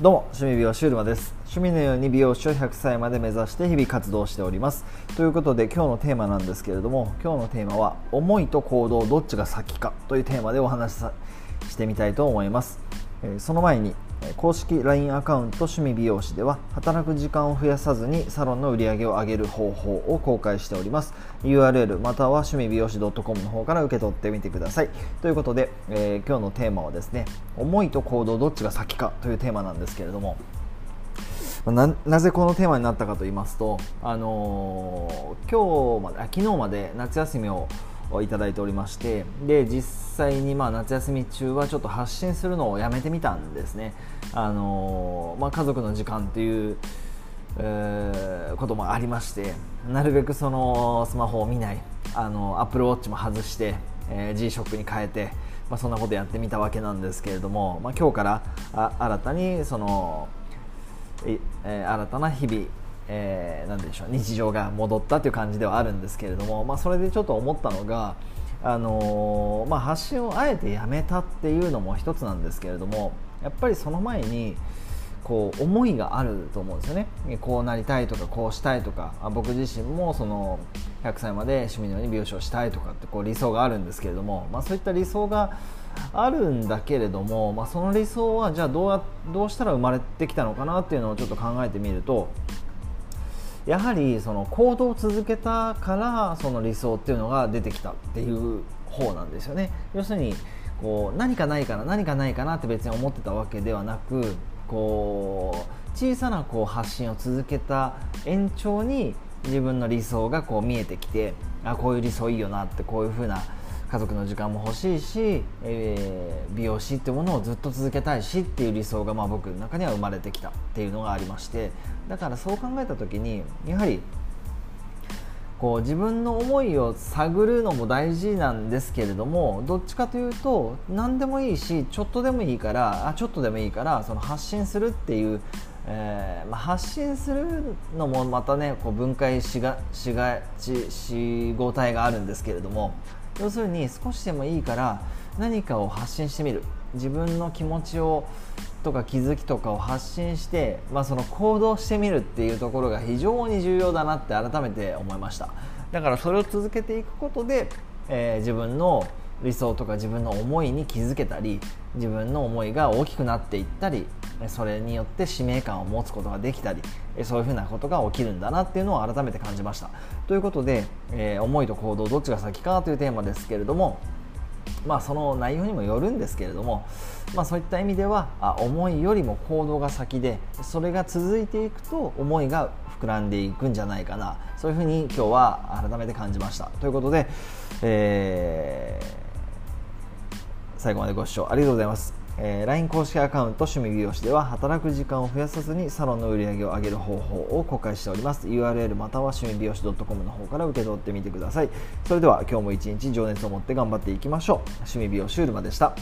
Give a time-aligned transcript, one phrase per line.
[0.00, 1.34] どうも趣味美容師うるまです。
[1.40, 4.86] 趣味のように美容師を100歳まで目指して日々活動しております。
[5.14, 11.04] ということで今日のテーマなんですけれども今日のテーマは思いと行動どっちが先かというテーマでお話し
[11.68, 12.80] してみたいと思います。
[13.22, 13.94] えその前に
[14.36, 21.14] 公式 LINE アカウント趣味美容師では働く時間を増やさずにサロンの売り上げを上げる方法を公開しております。
[21.42, 24.90] URL または趣味美容師 .com の方から受け取ってみてください。
[25.22, 27.24] ということで、えー、今日のテーマはですね
[27.56, 30.36] 思いと行動どっちが先かというテーマなんですけれども。
[31.66, 37.68] ななぜこのテーマになったかと言いますと、あのー、今日まで昨日まで夏休みを
[38.10, 39.82] をいただいておりましてで実
[40.16, 43.94] 際にまあ夏休み中はちょっと発信するのをやめてみたんですね、
[44.32, 46.76] あのまあ、家族の時間っていう、
[47.58, 49.54] えー、こともありまして
[49.90, 51.80] なるべくそのスマホを見ない
[52.14, 53.76] あのアップルウォッチも外して、
[54.10, 55.30] えー、G ショックに変えて、
[55.70, 58.42] まあ、そんなことやってみたわけなんですけれども、まあ、今日から
[58.72, 60.28] あ新たにその、
[61.24, 62.66] え、新たな日々
[63.12, 68.14] えー、でしょう日常が戻ったという感じではあるんですけれども、まあ、それでちょっと思ったのが、
[68.62, 74.56] あのー、まあ、発信をあえてやめたっていうのも一つなんですけれどもやっぱりその前に
[75.24, 77.06] こう思いがあると思うんですよね。
[77.40, 80.58] こうなりたいとかこうしたいとか僕自身もその
[81.02, 85.58] 100歳まで趣味のように美容師をしたいとかってこう理想があるんですけれども、まあ、そういった理想が
[86.12, 92.28] あるんだけれども、まあ、その理想はじゃあどうやどうしたら生まれてきたのかなっていうのをちょっと考えてみると
[93.66, 99.70] やはりその行動を続けたからその理想っていうのが出てきたっていう方なんですよね。
[99.94, 100.34] 要するに
[100.80, 104.34] こう何かないかな何かないかなって別に思ってたわけではなく
[104.66, 107.94] こう小さなこう発信を続けた
[108.24, 113.42] 延長に自分の理想がこう見えてきてあこういう理想いいよなってこういう風な
[113.90, 121.72] 家族の時間も欲しいし、えー、美容師ってものをずっと続けたいしっていう理想がまあ僕の中には生まれてきたっていうのがありまして
[122.08, 124.00] だからそう考えた時にやはり
[125.58, 135.40] こう自分の思いを探るのも大事なんですけれどもどっちかというと何でもいいしちょっとでもいいからあちょっとでもいいからその発信するっていう、
[135.86, 142.94] えーまあ、発信するのもまたねこう分解しがしがちしご体があるんですけれども
[143.40, 145.02] 要するに少しでもいいから
[145.38, 146.62] 何かを発信してみる。
[146.94, 148.24] 自分の気持ちを
[148.82, 155.50] とか気づきとかを発信して、まあ、その行動してみるっていうところが非常に重要だなって改めて思いました。
[155.92, 157.68] だからそれを続けていくことで、
[158.08, 159.06] えー、自分の
[159.42, 161.60] 理想とか自分の思いに気づけたり
[161.94, 164.06] 自分の思いが大きくなっていったり
[164.48, 166.80] それによって使命感を持つことができたり
[167.24, 169.90] そういうふうなことが起きるんだなっていうのを改めて感じました。
[170.26, 173.98] ということで、えー、思いと行動どっちが先かというテーマですけれども
[174.86, 176.86] まあその内容にもよるんですけれども、
[177.34, 182.70] まあ、そういった意味ではあ思いよりも行動が先でそれが続いていくと思いが
[183.00, 184.38] 膨らんでいくんじゃないかな。
[184.56, 186.66] そういうふうに今日は改めて感じました。
[186.80, 187.26] ということで、
[187.82, 189.30] えー
[190.80, 192.19] 最後までご視聴ありがとうございます。
[192.42, 198.48] えー、LINE 公式アカウント趣味美容師では働く時間を増やさずにサロンの売り上げを上げる方法を公開しております。
[198.48, 201.68] URL または趣味美容師 .com の方から受け取ってみてください。
[202.06, 204.70] それでは今日も一日情熱を持って頑張っていきましょう。
[204.78, 205.94] 趣味美容師うるまでした。